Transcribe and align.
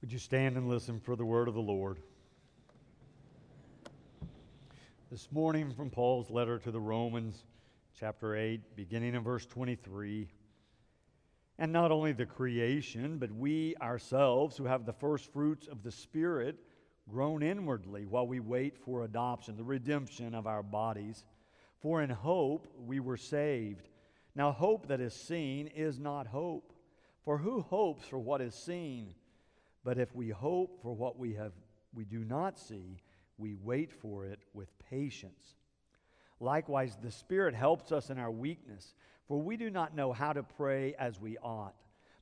Would 0.00 0.12
you 0.12 0.18
stand 0.18 0.56
and 0.56 0.66
listen 0.66 0.98
for 0.98 1.14
the 1.14 1.26
word 1.26 1.46
of 1.46 1.52
the 1.52 1.60
Lord? 1.60 1.98
This 5.10 5.28
morning, 5.30 5.74
from 5.74 5.90
Paul's 5.90 6.30
letter 6.30 6.58
to 6.60 6.70
the 6.70 6.80
Romans, 6.80 7.44
chapter 7.98 8.34
8, 8.34 8.76
beginning 8.76 9.14
in 9.14 9.22
verse 9.22 9.44
23. 9.44 10.26
And 11.58 11.70
not 11.70 11.92
only 11.92 12.12
the 12.12 12.24
creation, 12.24 13.18
but 13.18 13.30
we 13.30 13.76
ourselves, 13.82 14.56
who 14.56 14.64
have 14.64 14.86
the 14.86 14.92
first 14.94 15.30
fruits 15.34 15.66
of 15.66 15.82
the 15.82 15.92
Spirit, 15.92 16.56
groan 17.06 17.42
inwardly 17.42 18.06
while 18.06 18.26
we 18.26 18.40
wait 18.40 18.78
for 18.78 19.04
adoption, 19.04 19.58
the 19.58 19.62
redemption 19.62 20.34
of 20.34 20.46
our 20.46 20.62
bodies. 20.62 21.26
For 21.82 22.00
in 22.00 22.08
hope 22.08 22.72
we 22.86 23.00
were 23.00 23.18
saved. 23.18 23.90
Now, 24.34 24.50
hope 24.50 24.88
that 24.88 25.00
is 25.02 25.12
seen 25.12 25.66
is 25.66 25.98
not 25.98 26.26
hope. 26.26 26.72
For 27.22 27.36
who 27.36 27.60
hopes 27.60 28.06
for 28.06 28.18
what 28.18 28.40
is 28.40 28.54
seen? 28.54 29.14
But 29.84 29.98
if 29.98 30.14
we 30.14 30.28
hope 30.30 30.80
for 30.82 30.94
what 30.94 31.18
we 31.18 31.34
have 31.34 31.52
we 31.92 32.04
do 32.04 32.24
not 32.24 32.58
see, 32.58 33.00
we 33.36 33.54
wait 33.54 33.92
for 33.92 34.26
it 34.26 34.40
with 34.54 34.68
patience. 34.90 35.56
Likewise, 36.38 36.96
the 37.02 37.10
Spirit 37.10 37.54
helps 37.54 37.92
us 37.92 38.10
in 38.10 38.18
our 38.18 38.30
weakness, 38.30 38.94
for 39.26 39.40
we 39.40 39.56
do 39.56 39.70
not 39.70 39.94
know 39.94 40.12
how 40.12 40.32
to 40.32 40.42
pray 40.42 40.94
as 40.98 41.20
we 41.20 41.36
ought. 41.38 41.74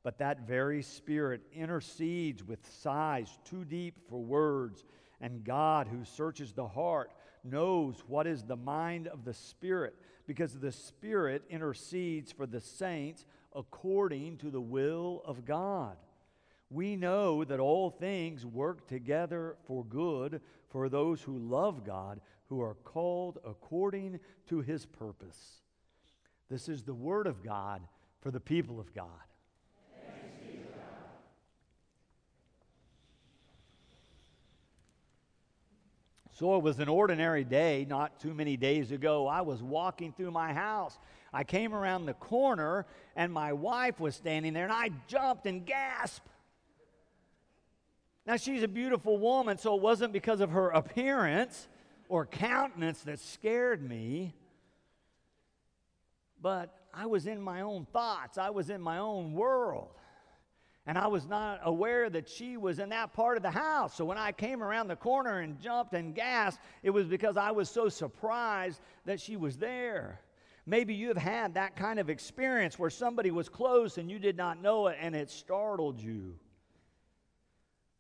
But 0.03 0.19
that 0.19 0.47
very 0.47 0.83
Spirit 0.83 1.43
intercedes 1.53 2.43
with 2.43 2.67
sighs 2.81 3.39
too 3.45 3.65
deep 3.65 4.09
for 4.09 4.23
words, 4.23 4.85
and 5.21 5.45
God, 5.45 5.89
who 5.89 6.05
searches 6.05 6.53
the 6.53 6.67
heart, 6.67 7.13
knows 7.45 8.03
what 8.07 8.27
is 8.27 8.43
the 8.43 8.57
mind 8.57 9.07
of 9.09 9.25
the 9.25 9.35
Spirit, 9.35 9.95
because 10.27 10.59
the 10.59 10.73
Spirit 10.73 11.43
intercedes 11.51 12.33
for 12.33 12.47
the 12.47 12.61
saints 12.61 13.27
according 13.55 14.39
to 14.39 14.51
the 14.51 14.61
will 14.61 15.23
of 15.25 15.45
God 15.45 15.97
we 16.71 16.97
know 16.97 17.45
that 17.45 17.61
all 17.61 17.91
things 17.91 18.45
work 18.45 18.87
together 18.87 19.57
for 19.67 19.85
good 19.85 20.41
for 20.69 20.89
those 20.89 21.23
who 21.23 21.39
love 21.39 21.85
God, 21.85 22.21
who 22.49 22.61
are 22.61 22.75
called 22.85 23.39
according 23.45 24.21
to 24.49 24.61
his 24.61 24.85
purpose. 24.85 25.63
This 26.51 26.69
is 26.69 26.83
the 26.83 26.95
word 26.95 27.27
of 27.27 27.43
God 27.43 27.83
for 28.21 28.31
the 28.31 28.41
people 28.41 28.81
of 28.81 28.95
God. 28.95 29.07
So 36.39 36.55
it 36.55 36.63
was 36.63 36.79
an 36.79 36.89
ordinary 36.89 37.43
day, 37.43 37.85
not 37.89 38.21
too 38.21 38.33
many 38.33 38.57
days 38.57 38.93
ago. 38.93 39.27
I 39.27 39.41
was 39.41 39.61
walking 39.61 40.13
through 40.13 40.31
my 40.31 40.53
house. 40.53 40.97
I 41.33 41.43
came 41.43 41.75
around 41.75 42.07
the 42.07 42.15
corner, 42.15 42.87
and 43.17 43.33
my 43.33 43.53
wife 43.53 43.99
was 43.99 44.15
standing 44.15 44.53
there, 44.53 44.63
and 44.63 44.73
I 44.73 44.91
jumped 45.09 45.47
and 45.47 45.67
gasped. 45.67 46.29
Now, 48.29 48.37
she's 48.37 48.63
a 48.63 48.69
beautiful 48.69 49.17
woman, 49.17 49.57
so 49.57 49.75
it 49.75 49.81
wasn't 49.81 50.13
because 50.13 50.43
of 50.43 50.51
her 50.51 50.69
appearance 50.69 51.67
or 52.11 52.27
countenance 52.27 53.01
that 53.05 53.21
scared 53.21 53.83
me. 53.83 54.35
But 56.39 56.75
I 56.93 57.07
was 57.07 57.27
in 57.27 57.41
my 57.41 57.63
own 57.63 57.87
thoughts, 57.91 58.37
I 58.37 58.51
was 58.51 58.69
in 58.69 58.83
my 58.83 58.99
own 58.99 59.33
world. 59.33 59.89
And 60.85 60.99
I 60.99 61.07
was 61.07 61.27
not 61.27 61.61
aware 61.63 62.11
that 62.11 62.29
she 62.29 62.59
was 62.59 62.79
in 62.79 62.91
that 62.91 63.15
part 63.15 63.39
of 63.39 63.43
the 63.43 63.51
house. 63.51 63.95
So 63.95 64.05
when 64.05 64.19
I 64.19 64.33
came 64.33 64.63
around 64.63 64.89
the 64.89 64.97
corner 64.97 65.41
and 65.41 65.59
jumped 65.59 65.95
and 65.95 66.15
gasped, 66.15 66.63
it 66.83 66.91
was 66.91 67.07
because 67.07 67.39
I 67.39 67.51
was 67.51 67.71
so 67.71 67.89
surprised 67.89 68.83
that 69.07 69.21
she 69.21 69.37
was 69.37 69.57
there. 69.57 70.21
Maybe 70.67 70.93
you 70.93 71.09
have 71.09 71.17
had 71.17 71.55
that 71.55 71.77
kind 71.77 71.99
of 71.99 72.11
experience 72.11 72.79
where 72.79 72.91
somebody 72.91 73.31
was 73.31 73.49
close 73.49 73.97
and 73.97 74.11
you 74.11 74.19
did 74.19 74.37
not 74.37 74.61
know 74.61 74.89
it 74.89 74.99
and 75.01 75.17
it 75.17 75.31
startled 75.31 75.99
you 75.99 76.39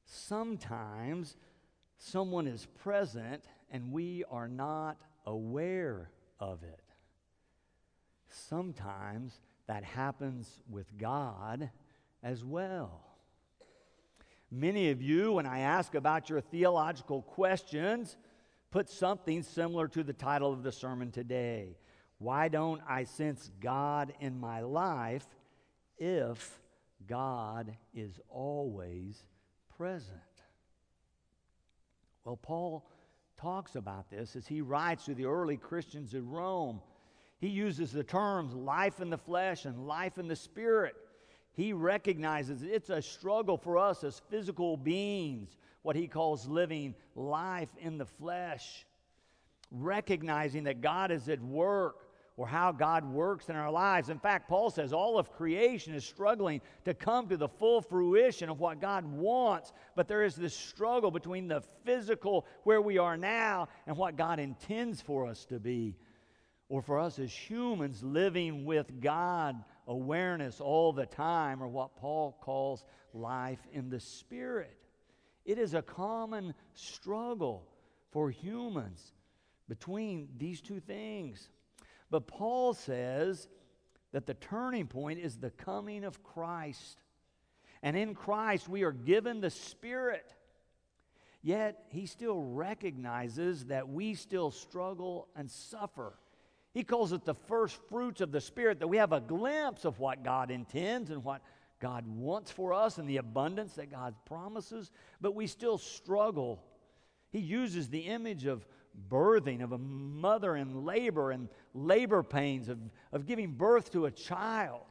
sometimes 0.08 1.36
someone 1.98 2.46
is 2.46 2.66
present 2.82 3.44
and 3.70 3.92
we 3.92 4.24
are 4.30 4.48
not 4.48 4.96
aware 5.26 6.10
of 6.40 6.62
it. 6.62 6.80
Sometimes 8.28 9.40
that 9.66 9.84
happens 9.84 10.60
with 10.68 10.96
God 10.96 11.70
as 12.22 12.44
well. 12.44 13.04
Many 14.50 14.90
of 14.90 15.02
you, 15.02 15.32
when 15.32 15.46
I 15.46 15.60
ask 15.60 15.94
about 15.94 16.30
your 16.30 16.40
theological 16.40 17.20
questions, 17.20 18.16
put 18.70 18.88
something 18.88 19.42
similar 19.42 19.88
to 19.88 20.02
the 20.02 20.14
title 20.14 20.52
of 20.52 20.62
the 20.62 20.72
sermon 20.72 21.10
today. 21.10 21.76
Why 22.18 22.48
don't 22.48 22.80
I 22.88 23.04
sense 23.04 23.50
God 23.60 24.14
in 24.20 24.40
my 24.40 24.62
life 24.62 25.26
if 25.98 26.58
God 27.06 27.76
is 27.94 28.18
always 28.30 29.22
present. 29.78 30.18
Well, 32.24 32.36
Paul 32.36 32.84
talks 33.40 33.76
about 33.76 34.10
this 34.10 34.34
as 34.34 34.46
he 34.46 34.60
writes 34.60 35.04
to 35.04 35.14
the 35.14 35.26
early 35.26 35.56
Christians 35.56 36.14
in 36.14 36.28
Rome. 36.28 36.80
He 37.38 37.48
uses 37.48 37.92
the 37.92 38.02
terms 38.02 38.52
life 38.54 39.00
in 39.00 39.08
the 39.08 39.16
flesh 39.16 39.64
and 39.64 39.86
life 39.86 40.18
in 40.18 40.26
the 40.26 40.34
spirit. 40.34 40.96
He 41.52 41.72
recognizes 41.72 42.64
it's 42.64 42.90
a 42.90 43.00
struggle 43.00 43.56
for 43.56 43.78
us 43.78 44.02
as 44.02 44.20
physical 44.28 44.76
beings, 44.76 45.56
what 45.82 45.94
he 45.94 46.08
calls 46.08 46.48
living 46.48 46.94
life 47.14 47.70
in 47.80 47.98
the 47.98 48.06
flesh. 48.06 48.84
Recognizing 49.70 50.64
that 50.64 50.80
God 50.80 51.12
is 51.12 51.28
at 51.28 51.40
work 51.40 52.07
or 52.38 52.46
how 52.46 52.70
God 52.70 53.04
works 53.04 53.48
in 53.48 53.56
our 53.56 53.70
lives. 53.70 54.10
In 54.10 54.18
fact, 54.20 54.48
Paul 54.48 54.70
says 54.70 54.92
all 54.92 55.18
of 55.18 55.32
creation 55.32 55.92
is 55.92 56.04
struggling 56.04 56.60
to 56.84 56.94
come 56.94 57.28
to 57.28 57.36
the 57.36 57.48
full 57.48 57.82
fruition 57.82 58.48
of 58.48 58.60
what 58.60 58.80
God 58.80 59.04
wants, 59.04 59.72
but 59.96 60.06
there 60.06 60.22
is 60.22 60.36
this 60.36 60.54
struggle 60.54 61.10
between 61.10 61.48
the 61.48 61.62
physical, 61.84 62.46
where 62.62 62.80
we 62.80 62.96
are 62.96 63.16
now, 63.16 63.66
and 63.88 63.96
what 63.96 64.16
God 64.16 64.38
intends 64.38 65.00
for 65.00 65.26
us 65.26 65.44
to 65.46 65.58
be. 65.58 65.96
Or 66.68 66.80
for 66.80 67.00
us 67.00 67.18
as 67.18 67.32
humans 67.32 68.04
living 68.04 68.64
with 68.64 69.00
God 69.00 69.56
awareness 69.88 70.60
all 70.60 70.92
the 70.92 71.06
time, 71.06 71.60
or 71.60 71.66
what 71.66 71.96
Paul 71.96 72.38
calls 72.40 72.84
life 73.12 73.66
in 73.72 73.90
the 73.90 73.98
Spirit. 73.98 74.78
It 75.44 75.58
is 75.58 75.74
a 75.74 75.82
common 75.82 76.54
struggle 76.74 77.66
for 78.12 78.30
humans 78.30 79.12
between 79.68 80.28
these 80.38 80.60
two 80.60 80.78
things. 80.78 81.48
But 82.10 82.26
Paul 82.26 82.74
says 82.74 83.48
that 84.12 84.26
the 84.26 84.34
turning 84.34 84.86
point 84.86 85.18
is 85.18 85.36
the 85.36 85.50
coming 85.50 86.04
of 86.04 86.22
Christ. 86.22 87.02
And 87.82 87.96
in 87.96 88.14
Christ, 88.14 88.68
we 88.68 88.82
are 88.82 88.92
given 88.92 89.40
the 89.40 89.50
Spirit. 89.50 90.34
Yet, 91.42 91.84
he 91.90 92.06
still 92.06 92.40
recognizes 92.40 93.66
that 93.66 93.88
we 93.88 94.14
still 94.14 94.50
struggle 94.50 95.28
and 95.36 95.50
suffer. 95.50 96.14
He 96.74 96.82
calls 96.82 97.12
it 97.12 97.24
the 97.24 97.34
first 97.34 97.78
fruits 97.88 98.20
of 98.20 98.32
the 98.32 98.40
Spirit, 98.40 98.80
that 98.80 98.88
we 98.88 98.96
have 98.96 99.12
a 99.12 99.20
glimpse 99.20 99.84
of 99.84 100.00
what 100.00 100.24
God 100.24 100.50
intends 100.50 101.10
and 101.10 101.22
what 101.22 101.42
God 101.80 102.06
wants 102.06 102.50
for 102.50 102.72
us 102.72 102.98
and 102.98 103.08
the 103.08 103.18
abundance 103.18 103.74
that 103.74 103.90
God 103.90 104.14
promises, 104.24 104.90
but 105.20 105.34
we 105.34 105.46
still 105.46 105.78
struggle. 105.78 106.62
He 107.30 107.38
uses 107.38 107.88
the 107.88 108.00
image 108.00 108.46
of 108.46 108.66
birthing, 109.10 109.62
of 109.62 109.72
a 109.72 109.78
mother 109.78 110.56
in 110.56 110.84
labor 110.84 111.30
and 111.30 111.48
labor 111.74 112.22
pains, 112.22 112.68
of, 112.68 112.78
of 113.12 113.26
giving 113.26 113.52
birth 113.52 113.92
to 113.92 114.06
a 114.06 114.10
child. 114.10 114.82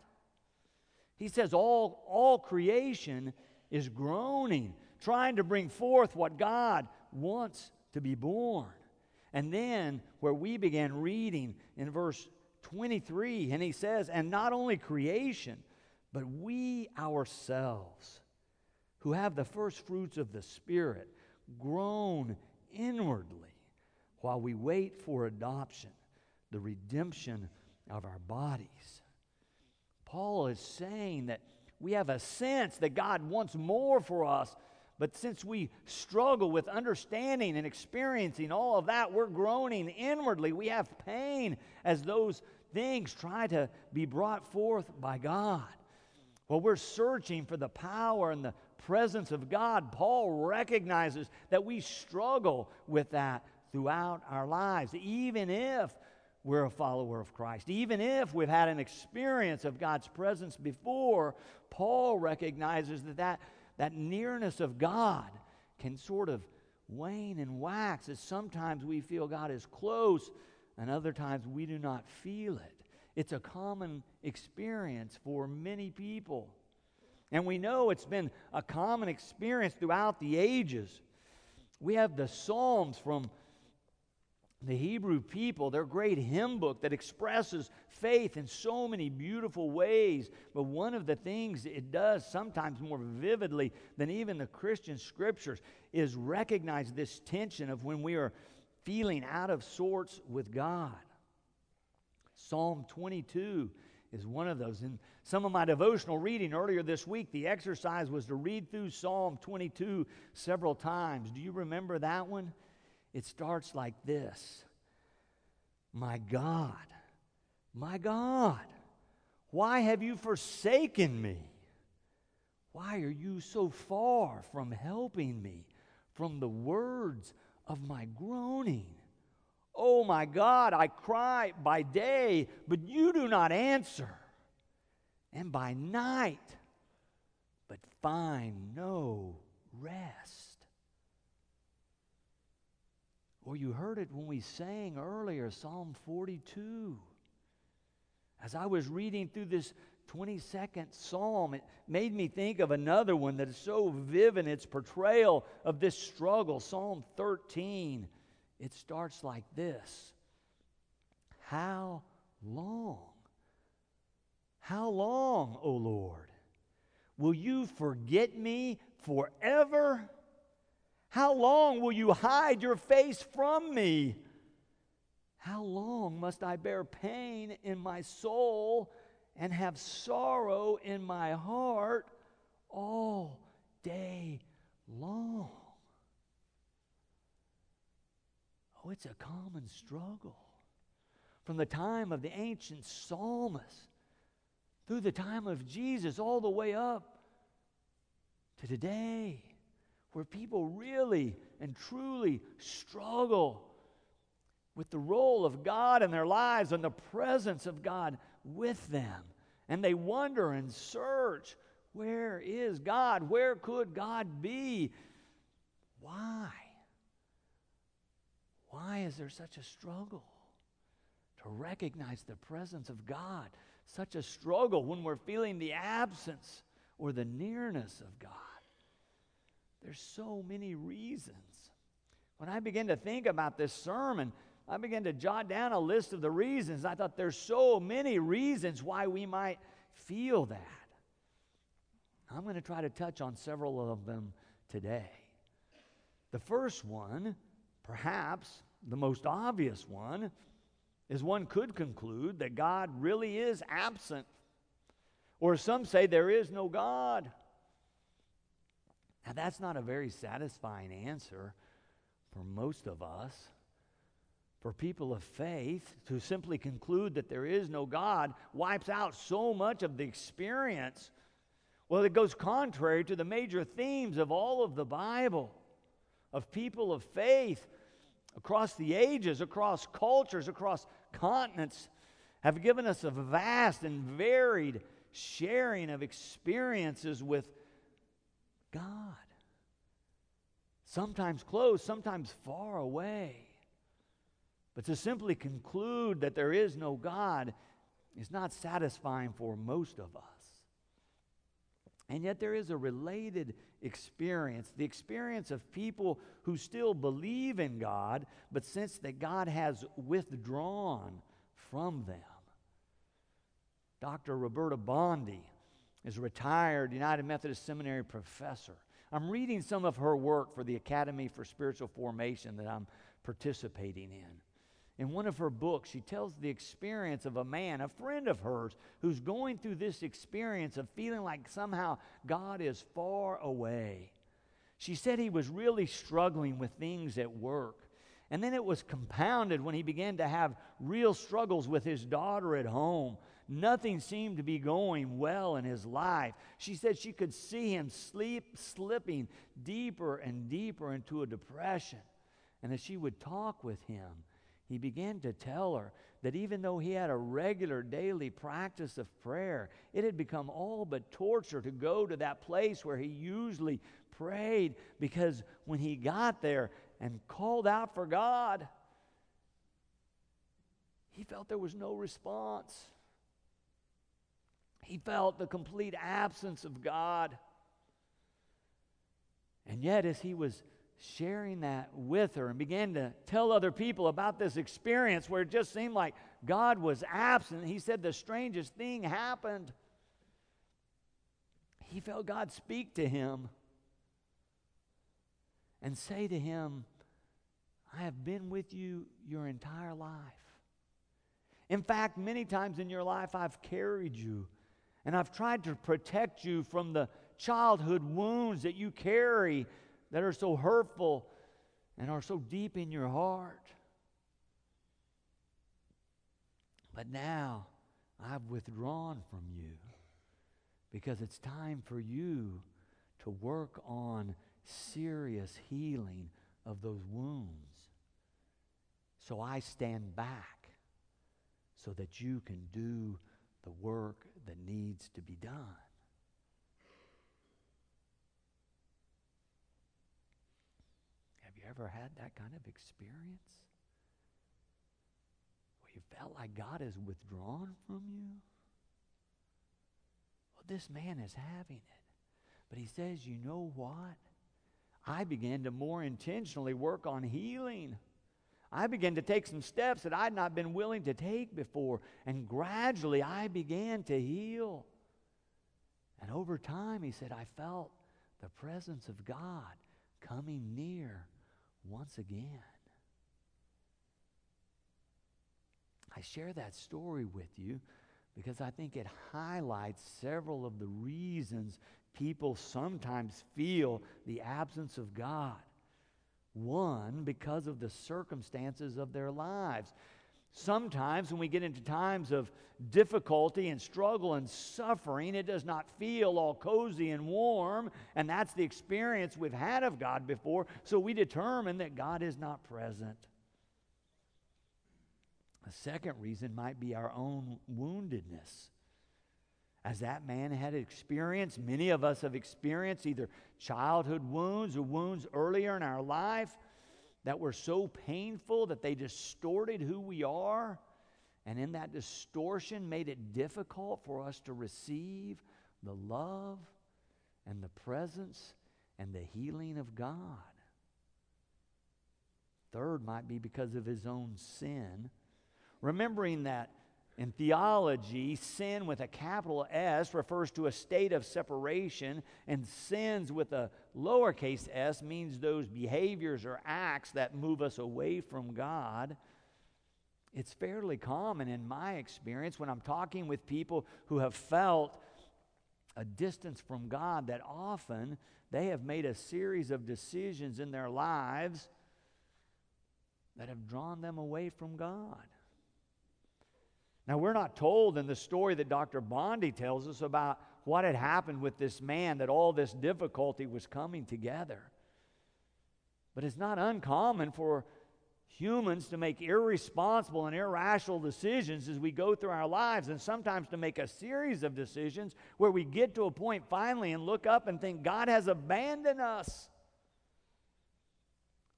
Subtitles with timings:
[1.18, 3.34] He says all, all creation
[3.72, 8.68] is groaning, trying to bring forth what God wants to be born.
[9.34, 12.28] And then, where we began reading in verse
[12.64, 15.58] 23, and he says, And not only creation,
[16.14, 18.22] but we ourselves,
[19.00, 21.08] who have the first fruits of the Spirit,
[21.60, 22.36] groan
[24.22, 25.92] while we wait for adoption,
[26.52, 27.50] the redemption
[27.90, 29.02] of our bodies.
[30.06, 31.42] Paul is saying that
[31.80, 34.56] we have a sense that God wants more for us,
[35.00, 40.52] but since we struggle with understanding and experiencing all of that, we're groaning inwardly.
[40.52, 42.42] We have pain as those
[42.74, 45.64] things try to be brought forth by God.
[46.48, 48.54] Well, we're searching for the power and the
[48.86, 49.92] presence of God.
[49.92, 55.92] Paul recognizes that we struggle with that throughout our lives, even if
[56.44, 57.70] we're a follower of Christ.
[57.70, 61.36] Even if we've had an experience of God's presence before,
[61.70, 63.40] Paul recognizes that that
[63.78, 65.30] that nearness of God
[65.80, 66.42] can sort of
[66.90, 70.32] wane and wax as sometimes we feel God is close
[70.78, 72.74] and other times we do not feel it.
[73.16, 76.50] It's a common experience for many people.
[77.32, 81.02] And we know it's been a common experience throughout the ages.
[81.80, 83.30] We have the Psalms from
[84.64, 90.32] the Hebrew people, their great hymn book that expresses faith in so many beautiful ways.
[90.54, 95.62] But one of the things it does, sometimes more vividly than even the Christian scriptures,
[95.94, 98.34] is recognize this tension of when we are
[98.84, 100.92] feeling out of sorts with God.
[102.36, 103.70] Psalm 22
[104.12, 104.82] is one of those.
[104.82, 108.90] In some of my devotional reading earlier this week, the exercise was to read through
[108.90, 111.30] Psalm 22 several times.
[111.30, 112.54] Do you remember that one?
[113.14, 114.64] It starts like this
[115.94, 116.76] My God,
[117.74, 118.60] my God,
[119.52, 121.38] why have you forsaken me?
[122.74, 125.66] Why are you so far from helping me,
[126.14, 127.34] from the words
[127.66, 128.86] of my groaning?
[129.74, 134.10] Oh my God, I cry by day, but you do not answer,
[135.32, 136.40] and by night,
[137.68, 139.38] but find no
[139.80, 140.47] rest.
[143.48, 147.00] Or you heard it when we sang earlier, Psalm 42.
[148.44, 149.74] As I was reading through this
[150.14, 154.66] 22nd Psalm, it made me think of another one that is so vivid in its
[154.66, 158.10] portrayal of this struggle, Psalm 13
[158.60, 160.14] it starts like this
[161.42, 162.02] How
[162.44, 163.00] long?
[164.60, 166.30] How long, O Lord?
[167.18, 170.10] Will you forget me forever?
[171.10, 174.16] How long will you hide your face from me?
[175.38, 178.92] How long must I bear pain in my soul
[179.36, 182.08] and have sorrow in my heart
[182.70, 183.40] all
[183.84, 184.42] day
[184.88, 185.50] long?
[188.84, 190.38] Oh, it's a common struggle.
[191.46, 193.88] From the time of the ancient psalmists
[194.86, 197.20] through the time of Jesus, all the way up
[198.60, 199.44] to today,
[200.12, 203.64] where people really and truly struggle
[204.76, 209.24] with the role of God in their lives and the presence of God with them.
[209.70, 211.56] And they wonder and search
[211.94, 213.28] where is God?
[213.28, 214.92] Where could God be?
[216.00, 216.50] Why?
[218.70, 220.24] Why is there such a struggle
[221.42, 223.50] to recognize the presence of God?
[223.86, 226.62] Such a struggle when we're feeling the absence
[227.00, 228.32] or the nearness of God.
[229.84, 231.38] There's so many reasons.
[232.38, 234.32] When I began to think about this sermon,
[234.68, 236.86] I began to jot down a list of the reasons.
[236.86, 239.60] I thought there's so many reasons why we might
[239.94, 240.62] feel that.
[242.30, 244.34] I'm going to try to touch on several of them
[244.70, 245.10] today.
[246.32, 247.36] The first one,
[247.84, 250.32] perhaps, the most obvious one
[251.10, 254.26] is one could conclude that God really is absent.
[255.40, 257.32] Or some say there is no God.
[259.28, 261.54] Now, that's not a very satisfying answer
[262.32, 263.36] for most of us.
[264.62, 269.54] For people of faith to simply conclude that there is no God wipes out so
[269.54, 271.12] much of the experience.
[271.90, 275.54] Well, it goes contrary to the major themes of all of the Bible
[276.32, 277.68] of people of faith
[278.38, 281.90] across the ages, across cultures, across continents,
[282.42, 284.82] have given us a vast and varied
[285.12, 287.50] sharing of experiences with
[288.78, 289.16] God.
[290.86, 293.36] Sometimes close, sometimes far away.
[294.76, 297.54] But to simply conclude that there is no God
[298.20, 300.24] is not satisfying for most of us.
[302.10, 307.80] And yet, there is a related experience the experience of people who still believe in
[307.80, 311.22] God, but sense that God has withdrawn
[311.70, 312.18] from them.
[314.00, 314.38] Dr.
[314.38, 315.44] Roberta Bondi
[316.06, 318.76] is a retired United Methodist Seminary professor.
[319.12, 322.88] I'm reading some of her work for the Academy for Spiritual Formation that I'm
[323.24, 324.42] participating in
[324.98, 328.40] in one of her books, she tells the experience of a man, a friend of
[328.40, 334.12] hers, who's going through this experience of feeling like somehow God is far away.
[334.80, 337.78] She said he was really struggling with things at work.
[338.32, 342.56] And then it was compounded when he began to have real struggles with his daughter
[342.56, 343.18] at home.
[343.50, 346.34] Nothing seemed to be going well in his life.
[346.58, 349.30] She said she could see him sleep, slipping
[349.64, 352.00] deeper and deeper into a depression.
[352.62, 354.10] And as she would talk with him,
[354.68, 359.08] he began to tell her that even though he had a regular daily practice of
[359.24, 363.80] prayer, it had become all but torture to go to that place where he usually
[364.18, 368.68] prayed because when he got there and called out for God,
[371.12, 372.90] he felt there was no response.
[374.88, 377.38] He felt the complete absence of God.
[379.66, 380.64] And yet, as he was
[380.98, 385.50] sharing that with her and began to tell other people about this experience where it
[385.50, 386.16] just seemed like
[386.46, 389.74] God was absent, he said the strangest thing happened.
[391.84, 393.50] He felt God speak to him
[395.82, 396.86] and say to him,
[397.94, 400.14] I have been with you your entire life.
[401.70, 404.48] In fact, many times in your life, I've carried you
[405.08, 409.66] and I've tried to protect you from the childhood wounds that you carry
[410.12, 411.26] that are so hurtful
[411.98, 413.70] and are so deep in your heart.
[416.94, 417.68] But now
[418.22, 419.78] I've withdrawn from you
[420.92, 422.62] because it's time for you
[423.24, 424.36] to work on
[424.66, 426.30] serious healing
[426.66, 427.48] of those wounds.
[429.26, 430.68] So I stand back
[431.78, 433.18] so that you can do
[433.64, 435.54] the work that needs to be done.
[441.44, 443.62] Have you ever had that kind of experience?
[445.82, 448.42] Where you felt like God is withdrawn from you?
[450.56, 452.02] Well, this man is having it.
[452.70, 454.18] But he says, you know what?
[455.06, 457.98] I began to more intentionally work on healing.
[458.72, 462.02] I began to take some steps that I'd not been willing to take before.
[462.26, 464.86] And gradually I began to heal.
[466.22, 467.92] And over time, he said, I felt
[468.42, 469.64] the presence of God
[470.20, 471.26] coming near
[471.88, 472.60] once again.
[476.16, 477.80] I share that story with you
[478.36, 481.80] because I think it highlights several of the reasons
[482.14, 485.56] people sometimes feel the absence of God.
[486.64, 489.94] One, because of the circumstances of their lives.
[490.52, 492.52] Sometimes, when we get into times of
[492.90, 497.92] difficulty and struggle and suffering, it does not feel all cozy and warm.
[498.16, 500.68] And that's the experience we've had of God before.
[500.84, 503.18] So we determine that God is not present.
[505.68, 508.70] A second reason might be our own woundedness.
[509.88, 515.26] As that man had experienced, many of us have experienced either childhood wounds or wounds
[515.32, 516.52] earlier in our life
[517.24, 520.78] that were so painful that they distorted who we are.
[521.46, 525.42] And in that distortion, made it difficult for us to receive
[525.84, 526.60] the love
[527.50, 528.56] and the presence
[529.00, 530.18] and the healing of God.
[532.74, 535.10] Third might be because of his own sin.
[535.80, 536.72] Remembering that
[537.18, 543.32] in theology, sin with a capital S refers to a state of separation, and sins
[543.32, 549.18] with a lowercase s means those behaviors or acts that move us away from God.
[550.36, 555.02] It's fairly common in my experience when I'm talking with people who have felt
[555.96, 558.18] a distance from God that often
[558.52, 561.68] they have made a series of decisions in their lives
[563.38, 565.18] that have drawn them away from God.
[567.08, 569.00] Now, we're not told in the story that Dr.
[569.00, 573.66] Bondi tells us about what had happened with this man, that all this difficulty was
[573.66, 574.62] coming together.
[576.14, 577.64] But it's not uncommon for
[578.28, 583.48] humans to make irresponsible and irrational decisions as we go through our lives, and sometimes
[583.50, 587.26] to make a series of decisions where we get to a point finally and look
[587.26, 589.48] up and think, God has abandoned us.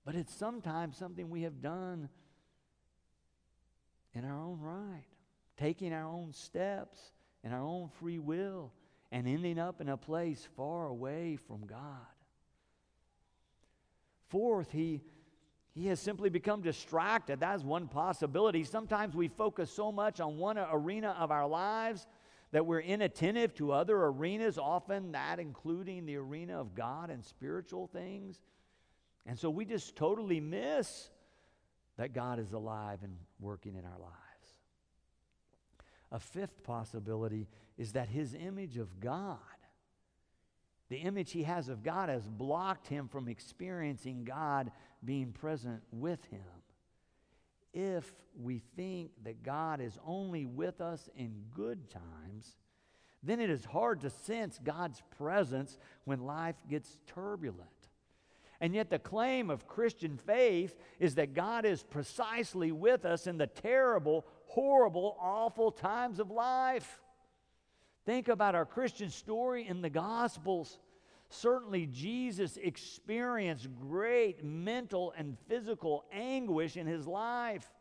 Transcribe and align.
But 0.05 0.13
it's 0.13 0.33
sometimes 0.33 0.95
something 0.95 1.31
we 1.31 1.41
have 1.41 1.59
done 1.59 2.09
in 4.13 4.23
our 4.23 4.39
own 4.39 4.59
right 4.59 5.03
taking 5.59 5.93
our 5.93 6.05
own 6.07 6.31
steps 6.33 7.11
and 7.43 7.53
our 7.53 7.61
own 7.61 7.89
free 7.99 8.19
will 8.19 8.71
and 9.11 9.27
ending 9.27 9.59
up 9.59 9.81
in 9.81 9.89
a 9.89 9.97
place 9.97 10.47
far 10.55 10.87
away 10.87 11.37
from 11.47 11.65
God. 11.65 11.79
Fourth, 14.29 14.71
he, 14.71 15.01
he 15.73 15.87
has 15.87 15.99
simply 15.99 16.29
become 16.29 16.61
distracted. 16.61 17.39
That 17.39 17.55
is 17.55 17.63
one 17.63 17.87
possibility. 17.87 18.63
Sometimes 18.63 19.15
we 19.15 19.27
focus 19.27 19.71
so 19.71 19.91
much 19.91 20.19
on 20.19 20.37
one 20.37 20.57
arena 20.57 21.15
of 21.19 21.31
our 21.31 21.47
lives 21.47 22.05
that 22.51 22.65
we're 22.65 22.79
inattentive 22.79 23.53
to 23.55 23.71
other 23.71 23.95
arenas, 23.97 24.57
often 24.57 25.11
that 25.11 25.39
including 25.39 26.05
the 26.05 26.15
arena 26.15 26.59
of 26.59 26.75
God 26.75 27.09
and 27.09 27.23
spiritual 27.23 27.87
things. 27.87 28.39
And 29.25 29.37
so 29.37 29.49
we 29.49 29.65
just 29.65 29.95
totally 29.95 30.39
miss 30.39 31.09
that 31.97 32.13
God 32.13 32.39
is 32.39 32.53
alive 32.53 32.99
and 33.03 33.15
working 33.39 33.75
in 33.75 33.85
our 33.85 33.99
lives. 33.99 34.28
A 36.11 36.19
fifth 36.19 36.63
possibility 36.63 37.47
is 37.77 37.93
that 37.93 38.09
his 38.09 38.33
image 38.33 38.77
of 38.77 38.99
God, 38.99 39.37
the 40.89 40.97
image 40.97 41.31
he 41.31 41.43
has 41.43 41.69
of 41.69 41.83
God, 41.83 42.09
has 42.09 42.27
blocked 42.27 42.87
him 42.87 43.07
from 43.07 43.27
experiencing 43.27 44.23
God 44.23 44.71
being 45.03 45.31
present 45.31 45.83
with 45.91 46.23
him. 46.25 46.41
If 47.73 48.11
we 48.41 48.63
think 48.75 49.11
that 49.23 49.43
God 49.43 49.81
is 49.81 49.97
only 50.05 50.45
with 50.45 50.81
us 50.81 51.07
in 51.15 51.43
good 51.55 51.89
times, 51.91 52.57
then 53.21 53.39
it 53.39 53.49
is 53.49 53.65
hard 53.65 54.01
to 54.01 54.09
sense 54.09 54.59
God's 54.63 55.03
presence 55.17 55.77
when 56.05 56.21
life 56.21 56.55
gets 56.67 56.97
turbulent. 57.05 57.69
And 58.61 58.73
yet, 58.75 58.89
the 58.89 58.99
claim 58.99 59.49
of 59.49 59.67
Christian 59.67 60.17
faith 60.17 60.75
is 60.99 61.15
that 61.15 61.33
God 61.33 61.65
is 61.65 61.83
precisely 61.83 62.73
with 62.73 63.05
us 63.05 63.25
in 63.25 63.37
the 63.37 63.47
terrible, 63.47 64.25
horrible, 64.49 65.15
awful 65.21 65.71
times 65.71 66.19
of 66.19 66.31
life. 66.31 66.99
Think 68.05 68.27
about 68.27 68.55
our 68.55 68.65
Christian 68.65 69.09
story 69.09 69.67
in 69.67 69.81
the 69.81 69.89
Gospels. 69.89 70.79
Certainly, 71.29 71.85
Jesus 71.87 72.57
experienced 72.57 73.67
great 73.79 74.43
mental 74.43 75.13
and 75.15 75.37
physical 75.47 76.03
anguish 76.11 76.75
in 76.77 76.87
his 76.87 77.05
life. 77.05 77.71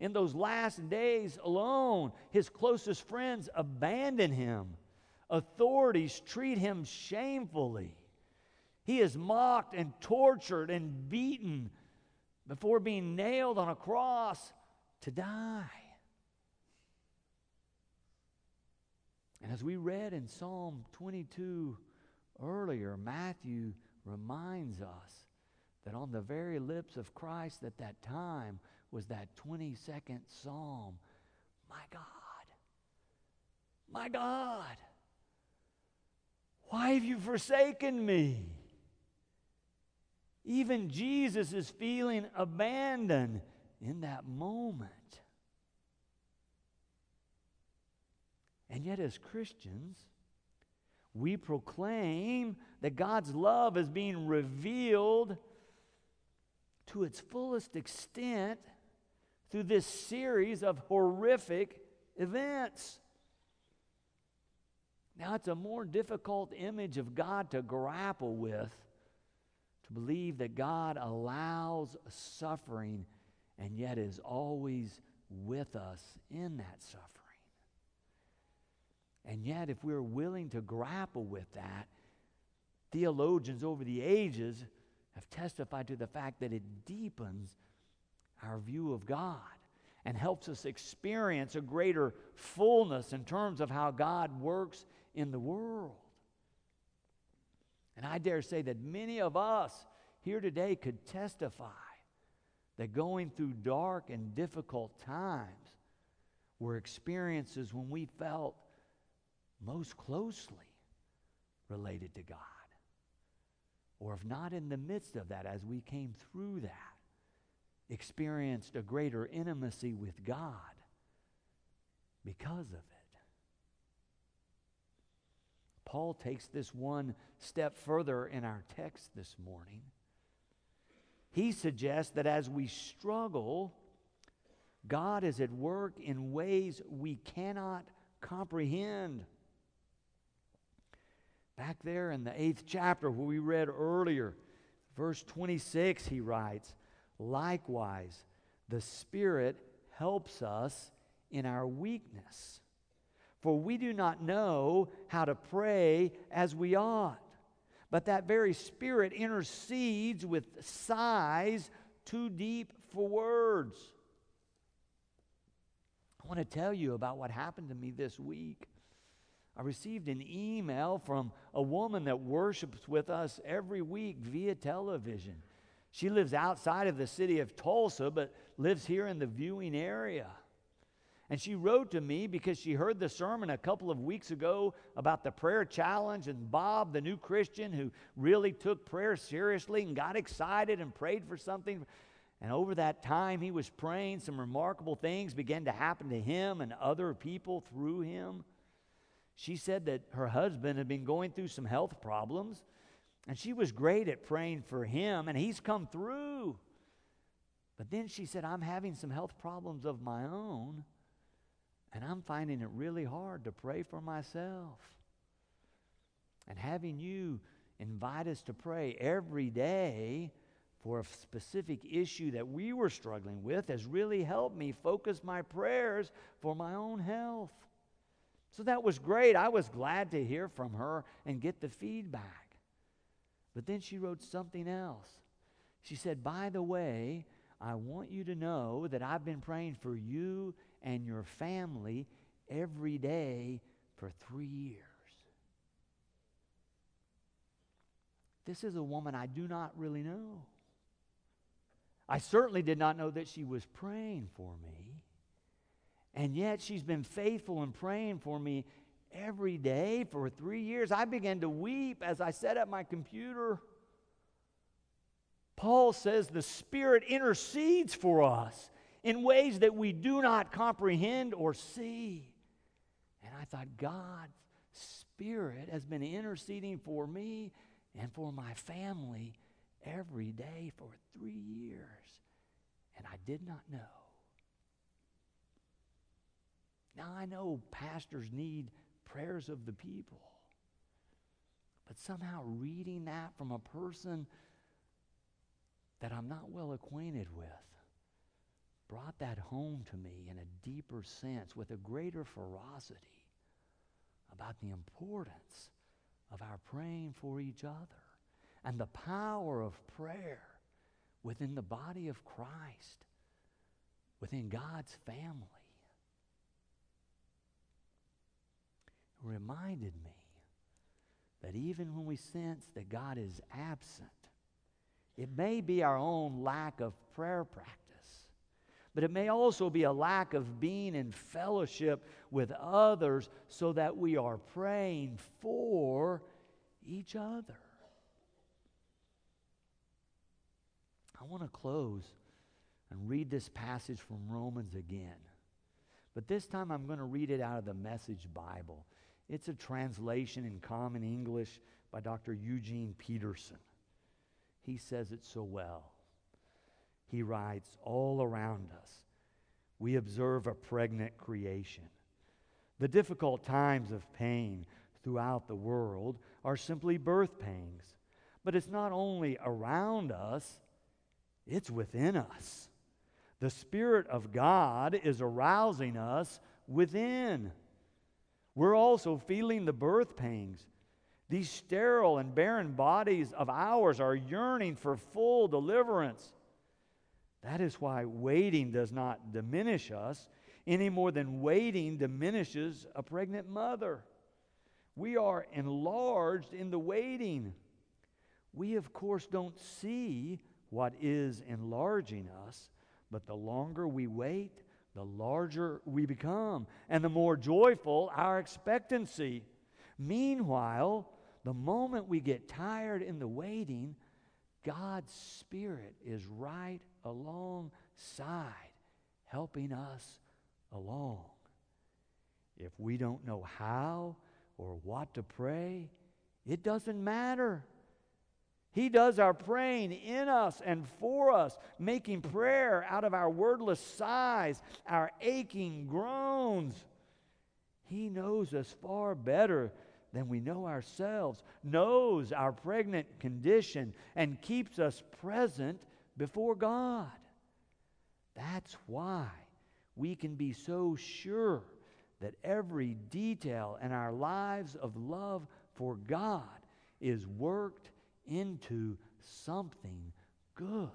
In 0.00 0.12
those 0.12 0.34
last 0.34 0.88
days 0.90 1.38
alone, 1.44 2.10
his 2.30 2.48
closest 2.48 3.06
friends 3.06 3.48
abandon 3.54 4.32
him. 4.32 4.74
Authorities 5.28 6.20
treat 6.26 6.58
him 6.58 6.84
shamefully. 6.84 7.94
He 8.82 9.00
is 9.00 9.16
mocked 9.16 9.76
and 9.76 9.92
tortured 10.00 10.70
and 10.70 11.08
beaten 11.08 11.70
before 12.48 12.80
being 12.80 13.14
nailed 13.14 13.58
on 13.58 13.68
a 13.68 13.76
cross 13.76 14.52
to 15.02 15.12
die. 15.12 15.79
And 19.42 19.52
as 19.52 19.64
we 19.64 19.76
read 19.76 20.12
in 20.12 20.28
Psalm 20.28 20.84
22 20.92 21.76
earlier, 22.42 22.96
Matthew 22.96 23.72
reminds 24.04 24.80
us 24.80 25.26
that 25.84 25.94
on 25.94 26.12
the 26.12 26.20
very 26.20 26.58
lips 26.58 26.96
of 26.96 27.14
Christ 27.14 27.62
at 27.64 27.78
that 27.78 28.02
time 28.02 28.60
was 28.90 29.06
that 29.06 29.28
22nd 29.48 30.20
psalm 30.26 30.98
My 31.68 31.82
God, 31.90 32.02
my 33.92 34.08
God, 34.08 34.76
why 36.68 36.90
have 36.90 37.04
you 37.04 37.18
forsaken 37.18 38.04
me? 38.04 38.46
Even 40.44 40.88
Jesus 40.88 41.52
is 41.52 41.70
feeling 41.70 42.26
abandoned 42.34 43.40
in 43.80 44.02
that 44.02 44.26
moment. 44.26 45.19
And 48.70 48.84
yet, 48.84 49.00
as 49.00 49.18
Christians, 49.18 49.98
we 51.12 51.36
proclaim 51.36 52.56
that 52.82 52.96
God's 52.96 53.34
love 53.34 53.76
is 53.76 53.88
being 53.88 54.26
revealed 54.26 55.36
to 56.86 57.04
its 57.04 57.20
fullest 57.20 57.76
extent 57.76 58.60
through 59.50 59.64
this 59.64 59.86
series 59.86 60.62
of 60.62 60.78
horrific 60.88 61.76
events. 62.16 63.00
Now, 65.18 65.34
it's 65.34 65.48
a 65.48 65.54
more 65.54 65.84
difficult 65.84 66.52
image 66.56 66.96
of 66.96 67.14
God 67.14 67.50
to 67.50 67.62
grapple 67.62 68.36
with 68.36 68.70
to 69.86 69.92
believe 69.92 70.38
that 70.38 70.54
God 70.54 70.96
allows 71.00 71.96
suffering 72.08 73.04
and 73.58 73.76
yet 73.76 73.98
is 73.98 74.20
always 74.24 75.00
with 75.28 75.76
us 75.76 76.02
in 76.30 76.56
that 76.58 76.82
suffering. 76.82 77.19
And 79.24 79.44
yet, 79.44 79.70
if 79.70 79.82
we're 79.84 80.02
willing 80.02 80.48
to 80.50 80.60
grapple 80.60 81.24
with 81.24 81.50
that, 81.54 81.88
theologians 82.90 83.62
over 83.62 83.84
the 83.84 84.02
ages 84.02 84.64
have 85.14 85.28
testified 85.30 85.88
to 85.88 85.96
the 85.96 86.06
fact 86.06 86.40
that 86.40 86.52
it 86.52 86.62
deepens 86.86 87.50
our 88.42 88.58
view 88.58 88.92
of 88.92 89.06
God 89.06 89.36
and 90.04 90.16
helps 90.16 90.48
us 90.48 90.64
experience 90.64 91.54
a 91.54 91.60
greater 91.60 92.14
fullness 92.34 93.12
in 93.12 93.24
terms 93.24 93.60
of 93.60 93.70
how 93.70 93.90
God 93.90 94.40
works 94.40 94.84
in 95.14 95.30
the 95.30 95.38
world. 95.38 95.96
And 97.96 98.06
I 98.06 98.18
dare 98.18 98.40
say 98.40 98.62
that 98.62 98.80
many 98.80 99.20
of 99.20 99.36
us 99.36 99.74
here 100.22 100.40
today 100.40 100.74
could 100.74 101.04
testify 101.06 101.66
that 102.78 102.94
going 102.94 103.30
through 103.30 103.52
dark 103.62 104.08
and 104.08 104.34
difficult 104.34 104.98
times 105.00 105.74
were 106.58 106.78
experiences 106.78 107.74
when 107.74 107.90
we 107.90 108.06
felt 108.18 108.54
most 109.64 109.96
closely 109.96 110.56
related 111.68 112.14
to 112.14 112.22
God. 112.22 112.38
Or 113.98 114.14
if 114.14 114.24
not 114.24 114.52
in 114.52 114.68
the 114.68 114.76
midst 114.76 115.16
of 115.16 115.28
that, 115.28 115.46
as 115.46 115.62
we 115.64 115.80
came 115.80 116.14
through 116.32 116.60
that, 116.60 116.70
experienced 117.90 118.76
a 118.76 118.82
greater 118.82 119.26
intimacy 119.26 119.94
with 119.94 120.24
God 120.24 120.54
because 122.24 122.68
of 122.68 122.78
it. 122.78 122.84
Paul 125.84 126.14
takes 126.14 126.46
this 126.46 126.72
one 126.72 127.16
step 127.38 127.76
further 127.76 128.26
in 128.26 128.44
our 128.44 128.62
text 128.76 129.10
this 129.16 129.34
morning. 129.44 129.82
He 131.32 131.50
suggests 131.50 132.12
that 132.12 132.26
as 132.26 132.48
we 132.48 132.68
struggle, 132.68 133.74
God 134.86 135.24
is 135.24 135.40
at 135.40 135.50
work 135.50 135.94
in 135.98 136.32
ways 136.32 136.80
we 136.88 137.16
cannot 137.16 137.84
comprehend. 138.20 139.24
Back 141.60 141.76
there 141.84 142.10
in 142.10 142.24
the 142.24 142.32
eighth 142.42 142.62
chapter, 142.66 143.10
where 143.10 143.26
we 143.26 143.38
read 143.38 143.68
earlier, 143.68 144.34
verse 144.96 145.22
26, 145.24 146.06
he 146.06 146.22
writes, 146.22 146.74
Likewise, 147.18 148.16
the 148.70 148.80
Spirit 148.80 149.58
helps 149.90 150.40
us 150.40 150.90
in 151.30 151.44
our 151.44 151.66
weakness. 151.66 152.62
For 153.42 153.58
we 153.58 153.76
do 153.76 153.92
not 153.92 154.22
know 154.22 154.88
how 155.08 155.26
to 155.26 155.34
pray 155.34 156.14
as 156.30 156.54
we 156.54 156.76
ought. 156.76 157.20
But 157.90 158.06
that 158.06 158.26
very 158.26 158.54
Spirit 158.54 159.12
intercedes 159.12 160.24
with 160.24 160.64
sighs 160.64 161.70
too 162.06 162.30
deep 162.30 162.72
for 162.90 163.06
words. 163.06 163.78
I 166.24 166.26
want 166.26 166.38
to 166.38 166.46
tell 166.46 166.72
you 166.72 166.94
about 166.94 167.18
what 167.18 167.30
happened 167.30 167.68
to 167.68 167.74
me 167.74 167.90
this 167.90 168.18
week. 168.18 168.69
I 169.56 169.62
received 169.62 170.08
an 170.08 170.22
email 170.22 170.98
from 171.04 171.32
a 171.52 171.62
woman 171.62 172.04
that 172.04 172.20
worships 172.20 172.88
with 172.88 173.10
us 173.10 173.40
every 173.44 173.82
week 173.82 174.18
via 174.20 174.54
television. 174.54 175.42
She 175.90 176.08
lives 176.08 176.34
outside 176.34 176.86
of 176.86 176.96
the 176.96 177.06
city 177.06 177.40
of 177.40 177.56
Tulsa, 177.56 178.10
but 178.10 178.32
lives 178.56 178.86
here 178.86 179.06
in 179.06 179.18
the 179.18 179.26
viewing 179.26 179.74
area. 179.74 180.28
And 181.28 181.40
she 181.40 181.54
wrote 181.54 181.92
to 181.92 182.00
me 182.00 182.26
because 182.26 182.58
she 182.58 182.72
heard 182.72 182.98
the 182.98 183.08
sermon 183.08 183.50
a 183.50 183.58
couple 183.58 183.90
of 183.90 184.00
weeks 184.00 184.32
ago 184.32 184.74
about 184.96 185.22
the 185.22 185.30
prayer 185.30 185.64
challenge 185.64 186.26
and 186.26 186.50
Bob, 186.50 186.92
the 186.92 187.00
new 187.00 187.16
Christian 187.16 187.72
who 187.72 187.92
really 188.16 188.52
took 188.52 188.84
prayer 188.84 189.14
seriously 189.16 189.82
and 189.82 189.94
got 189.94 190.16
excited 190.16 190.80
and 190.80 190.92
prayed 190.92 191.24
for 191.28 191.36
something. 191.36 191.86
And 192.40 192.50
over 192.50 192.74
that 192.74 193.04
time, 193.04 193.40
he 193.40 193.52
was 193.52 193.70
praying. 193.70 194.20
Some 194.20 194.40
remarkable 194.40 194.96
things 194.96 195.32
began 195.32 195.66
to 195.66 195.72
happen 195.72 196.08
to 196.08 196.20
him 196.20 196.60
and 196.60 196.72
other 196.80 197.14
people 197.14 197.60
through 197.72 198.00
him. 198.00 198.44
She 199.40 199.56
said 199.56 199.86
that 199.86 200.02
her 200.10 200.28
husband 200.28 200.76
had 200.76 200.86
been 200.86 201.04
going 201.04 201.30
through 201.30 201.48
some 201.48 201.64
health 201.64 201.98
problems, 202.02 202.62
and 203.26 203.38
she 203.38 203.54
was 203.54 203.72
great 203.72 204.06
at 204.06 204.26
praying 204.26 204.64
for 204.68 204.84
him, 204.84 205.28
and 205.28 205.38
he's 205.38 205.60
come 205.60 205.86
through. 205.86 206.58
But 207.78 207.90
then 207.90 208.06
she 208.06 208.26
said, 208.26 208.44
I'm 208.44 208.60
having 208.60 208.94
some 208.94 209.08
health 209.08 209.38
problems 209.40 209.86
of 209.86 210.02
my 210.02 210.24
own. 210.24 210.84
And 211.94 212.04
I'm 212.04 212.20
finding 212.20 212.60
it 212.60 212.68
really 212.74 213.04
hard 213.04 213.44
to 213.44 213.52
pray 213.52 213.82
for 213.82 214.02
myself. 214.02 214.78
And 216.46 216.58
having 216.58 216.98
you 216.98 217.40
invite 217.78 218.28
us 218.28 218.42
to 218.42 218.52
pray 218.52 218.94
every 219.00 219.48
day 219.48 220.32
for 220.82 221.00
a 221.00 221.04
specific 221.04 221.80
issue 221.90 222.32
that 222.32 222.46
we 222.46 222.74
were 222.74 222.90
struggling 222.90 223.42
with 223.42 223.68
has 223.68 223.86
really 223.86 224.22
helped 224.22 224.58
me 224.58 224.74
focus 224.82 225.24
my 225.24 225.40
prayers 225.40 226.10
for 226.40 226.54
my 226.54 226.74
own 226.74 227.00
health. 227.00 227.52
So 228.56 228.64
that 228.64 228.82
was 228.82 228.98
great. 228.98 229.36
I 229.36 229.48
was 229.48 229.68
glad 229.68 230.10
to 230.10 230.24
hear 230.24 230.48
from 230.48 230.74
her 230.74 231.04
and 231.24 231.40
get 231.40 231.60
the 231.60 231.68
feedback. 231.68 232.56
But 233.54 233.66
then 233.66 233.80
she 233.80 233.98
wrote 233.98 234.22
something 234.22 234.68
else. 234.68 235.08
She 235.82 235.96
said, 235.96 236.22
By 236.22 236.50
the 236.50 236.62
way, 236.62 237.26
I 237.60 237.74
want 237.74 238.10
you 238.10 238.24
to 238.24 238.34
know 238.34 238.86
that 238.88 239.02
I've 239.02 239.24
been 239.24 239.40
praying 239.40 239.76
for 239.80 239.94
you 239.94 240.54
and 240.82 241.04
your 241.04 241.24
family 241.38 242.06
every 242.48 242.98
day 242.98 243.60
for 243.96 244.10
three 244.28 244.46
years. 244.46 244.84
This 248.46 248.64
is 248.64 248.76
a 248.76 248.82
woman 248.82 249.14
I 249.14 249.26
do 249.26 249.46
not 249.46 249.72
really 249.76 250.02
know. 250.02 250.42
I 252.08 252.18
certainly 252.18 252.62
did 252.62 252.78
not 252.78 252.96
know 252.96 253.10
that 253.10 253.28
she 253.28 253.44
was 253.44 253.64
praying 253.64 254.28
for 254.34 254.54
me. 254.62 255.02
And 256.20 256.36
yet 256.36 256.60
she's 256.60 256.82
been 256.82 257.02
faithful 257.02 257.62
in 257.62 257.72
praying 257.72 258.18
for 258.18 258.38
me 258.38 258.66
every 259.10 259.56
day 259.56 260.04
for 260.04 260.28
three 260.28 260.60
years. 260.60 260.92
I 260.92 261.06
began 261.06 261.40
to 261.40 261.48
weep 261.48 262.02
as 262.04 262.20
I 262.20 262.30
set 262.30 262.58
up 262.58 262.68
my 262.68 262.82
computer. 262.82 263.58
Paul 265.56 265.94
says 265.94 266.28
the 266.28 266.42
Spirit 266.42 267.04
intercedes 267.08 267.94
for 267.94 268.22
us 268.22 268.68
in 269.02 269.22
ways 269.22 269.60
that 269.60 269.74
we 269.74 269.94
do 269.94 270.20
not 270.20 270.52
comprehend 270.52 271.32
or 271.32 271.54
see. 271.54 272.28
And 273.24 273.32
I 273.40 273.46
thought, 273.46 273.78
God's 273.78 274.36
Spirit 274.72 275.70
has 275.72 275.86
been 275.86 276.02
interceding 276.02 276.80
for 276.80 277.06
me 277.06 277.50
and 277.98 278.12
for 278.12 278.30
my 278.30 278.52
family 278.52 279.38
every 279.86 280.32
day 280.32 280.70
for 280.76 280.90
three 281.16 281.30
years, 281.30 281.80
and 282.98 283.06
I 283.06 283.16
did 283.24 283.40
not 283.40 283.62
know. 283.72 283.99
Now 286.96 287.12
I 287.16 287.26
know 287.26 287.60
pastors 287.70 288.28
need 288.32 288.70
prayers 289.04 289.48
of 289.48 289.66
the 289.66 289.72
people, 289.72 290.20
but 291.86 291.98
somehow 291.98 292.42
reading 292.44 293.04
that 293.06 293.32
from 293.36 293.52
a 293.52 293.58
person 293.58 294.26
that 296.00 296.12
I'm 296.12 296.28
not 296.28 296.50
well 296.50 296.72
acquainted 296.72 297.26
with 297.34 297.46
brought 298.88 299.18
that 299.20 299.38
home 299.38 299.84
to 299.90 299.96
me 299.96 300.26
in 300.28 300.38
a 300.38 300.68
deeper 300.68 301.02
sense 301.04 301.54
with 301.54 301.70
a 301.70 301.76
greater 301.76 302.24
ferocity 302.24 302.98
about 304.32 304.58
the 304.60 304.70
importance 304.70 305.70
of 306.32 306.42
our 306.42 306.58
praying 306.70 307.14
for 307.20 307.40
each 307.40 307.64
other 307.64 307.86
and 308.64 308.78
the 308.78 308.86
power 308.86 309.62
of 309.62 309.74
prayer 309.96 310.42
within 311.22 311.54
the 311.54 311.62
body 311.62 312.08
of 312.08 312.24
Christ, 312.24 313.04
within 314.20 314.48
God's 314.48 314.96
family. 315.06 315.46
It 318.86 318.92
reminded 319.22 319.92
me 320.04 320.16
that 321.42 321.54
even 321.54 321.94
when 321.94 322.04
we 322.04 322.16
sense 322.16 322.68
that 322.74 322.88
God 322.88 323.18
is 323.18 323.40
absent, 323.52 324.08
it 325.16 325.28
may 325.36 325.60
be 325.60 325.82
our 325.82 325.96
own 325.96 326.42
lack 326.42 326.80
of 326.80 326.94
prayer 327.14 327.44
practice 327.44 327.80
but 328.94 329.04
it 329.04 329.10
may 329.10 329.28
also 329.28 329.70
be 329.70 329.84
a 329.84 329.92
lack 329.92 330.34
of 330.34 330.58
being 330.60 330.94
in 330.94 331.12
fellowship 331.12 332.06
with 332.30 332.50
others 332.52 333.28
so 333.48 333.72
that 333.72 333.96
we 333.96 334.16
are 334.16 334.38
praying 334.38 335.18
for 335.40 336.22
each 336.84 337.14
other. 337.14 337.58
I 341.20 341.24
want 341.24 341.42
to 341.42 341.48
close 341.48 342.04
and 342.90 343.08
read 343.08 343.30
this 343.30 343.48
passage 343.48 344.00
from 344.00 344.28
Romans 344.28 344.74
again. 344.74 345.14
But 346.14 346.26
this 346.26 346.46
time 346.46 346.72
I'm 346.72 346.86
going 346.86 346.98
to 346.98 347.04
read 347.04 347.30
it 347.30 347.40
out 347.40 347.58
of 347.58 347.64
the 347.66 347.74
Message 347.74 348.26
Bible. 348.34 348.84
It's 349.30 349.48
a 349.48 349.54
translation 349.54 350.44
in 350.44 350.58
Common 350.60 351.02
English 351.02 351.60
by 351.90 352.00
Dr. 352.00 352.34
Eugene 352.34 352.94
Peterson. 352.98 353.58
He 354.60 354.76
says 354.76 355.12
it 355.12 355.24
so 355.24 355.42
well 355.42 355.92
he 357.10 357.22
writes, 357.22 357.76
all 357.82 358.22
around 358.22 358.70
us, 358.80 358.90
we 359.78 359.96
observe 359.96 360.46
a 360.46 360.54
pregnant 360.54 361.16
creation. 361.16 361.84
The 362.78 362.88
difficult 362.88 363.44
times 363.44 363.90
of 363.90 364.10
pain 364.12 364.64
throughout 365.02 365.48
the 365.48 365.54
world 365.54 366.18
are 366.44 366.56
simply 366.56 366.98
birth 366.98 367.38
pangs. 367.38 367.82
But 368.44 368.54
it's 368.54 368.68
not 368.68 368.92
only 368.92 369.38
around 369.44 370.12
us, 370.12 370.58
it's 371.46 371.70
within 371.70 372.16
us. 372.16 372.68
The 373.40 373.50
Spirit 373.50 374.06
of 374.06 374.32
God 374.32 374.98
is 375.02 375.20
arousing 375.20 375.96
us 375.96 376.38
within. 376.68 377.52
We're 378.54 378.76
also 378.76 379.16
feeling 379.16 379.64
the 379.64 379.72
birth 379.72 380.16
pangs. 380.16 380.66
These 381.28 381.50
sterile 381.50 382.18
and 382.18 382.34
barren 382.34 382.72
bodies 382.72 383.32
of 383.32 383.48
ours 383.48 384.00
are 384.00 384.14
yearning 384.14 384.74
for 384.74 384.96
full 384.96 385.46
deliverance. 385.48 386.32
That 387.42 387.60
is 387.60 387.80
why 387.80 388.04
waiting 388.04 388.72
does 388.72 388.92
not 388.92 389.32
diminish 389.32 389.90
us 389.90 390.26
any 390.66 390.88
more 390.88 391.10
than 391.10 391.40
waiting 391.40 391.96
diminishes 391.96 392.86
a 392.94 393.02
pregnant 393.02 393.48
mother. 393.48 394.02
We 394.96 395.16
are 395.16 395.46
enlarged 395.52 396.52
in 396.52 396.70
the 396.70 396.78
waiting. 396.78 397.54
We, 398.52 398.74
of 398.74 398.92
course, 398.92 399.26
don't 399.26 399.58
see 399.58 400.40
what 400.68 400.92
is 401.00 401.42
enlarging 401.48 402.28
us, 402.46 402.70
but 403.10 403.26
the 403.26 403.34
longer 403.34 403.88
we 403.88 404.06
wait, 404.06 404.62
the 404.94 405.04
larger 405.04 405.80
we 405.84 406.06
become, 406.06 406.66
and 406.88 407.04
the 407.04 407.08
more 407.08 407.36
joyful 407.36 408.10
our 408.14 408.38
expectancy. 408.38 409.42
Meanwhile, 409.98 411.08
the 411.44 411.54
moment 411.54 412.08
we 412.08 412.20
get 412.20 412.48
tired 412.48 413.02
in 413.02 413.18
the 413.18 413.28
waiting, 413.28 413.94
God's 414.64 415.12
Spirit 415.12 415.94
is 416.04 416.26
right 416.26 416.80
alongside, 417.04 417.72
helping 419.24 419.72
us 419.72 420.20
along. 420.72 421.24
If 422.56 422.72
we 422.78 422.96
don't 422.96 423.24
know 423.24 423.42
how 423.58 424.16
or 424.58 424.78
what 424.82 425.14
to 425.14 425.22
pray, 425.22 425.90
it 426.46 426.62
doesn't 426.62 427.02
matter. 427.02 427.64
He 428.72 428.88
does 428.88 429.18
our 429.18 429.34
praying 429.34 429.92
in 429.92 430.28
us 430.28 430.62
and 430.64 430.86
for 431.00 431.32
us, 431.32 431.58
making 431.78 432.22
prayer 432.22 432.86
out 432.88 433.04
of 433.04 433.14
our 433.14 433.28
wordless 433.28 433.80
sighs, 433.80 434.62
our 434.86 435.10
aching 435.20 435.86
groans. 435.86 436.74
He 437.82 438.08
knows 438.08 438.54
us 438.54 438.74
far 438.80 439.16
better 439.16 439.72
than 440.12 440.28
we 440.28 440.38
know 440.40 440.66
ourselves, 440.66 441.42
knows 441.64 442.32
our 442.32 442.52
pregnant 442.52 443.06
condition, 443.18 443.92
and 444.14 444.40
keeps 444.40 444.78
us 444.78 445.02
present 445.20 445.80
before 446.16 446.54
God. 446.54 447.10
That's 448.36 448.76
why 448.86 449.26
we 449.96 450.14
can 450.14 450.36
be 450.36 450.52
so 450.52 450.96
sure 450.96 451.62
that 452.20 452.34
every 452.44 452.96
detail 453.10 453.78
in 453.82 453.90
our 453.92 454.12
lives 454.12 454.76
of 454.76 454.96
love 454.96 455.46
for 455.74 455.96
God 455.96 456.44
is 457.00 457.26
worked 457.26 457.90
into 458.26 458.96
something 459.20 460.12
good. 460.54 460.88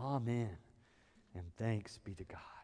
Amen. 0.00 0.56
And 1.34 1.44
thanks 1.56 1.98
be 1.98 2.14
to 2.14 2.24
God. 2.24 2.59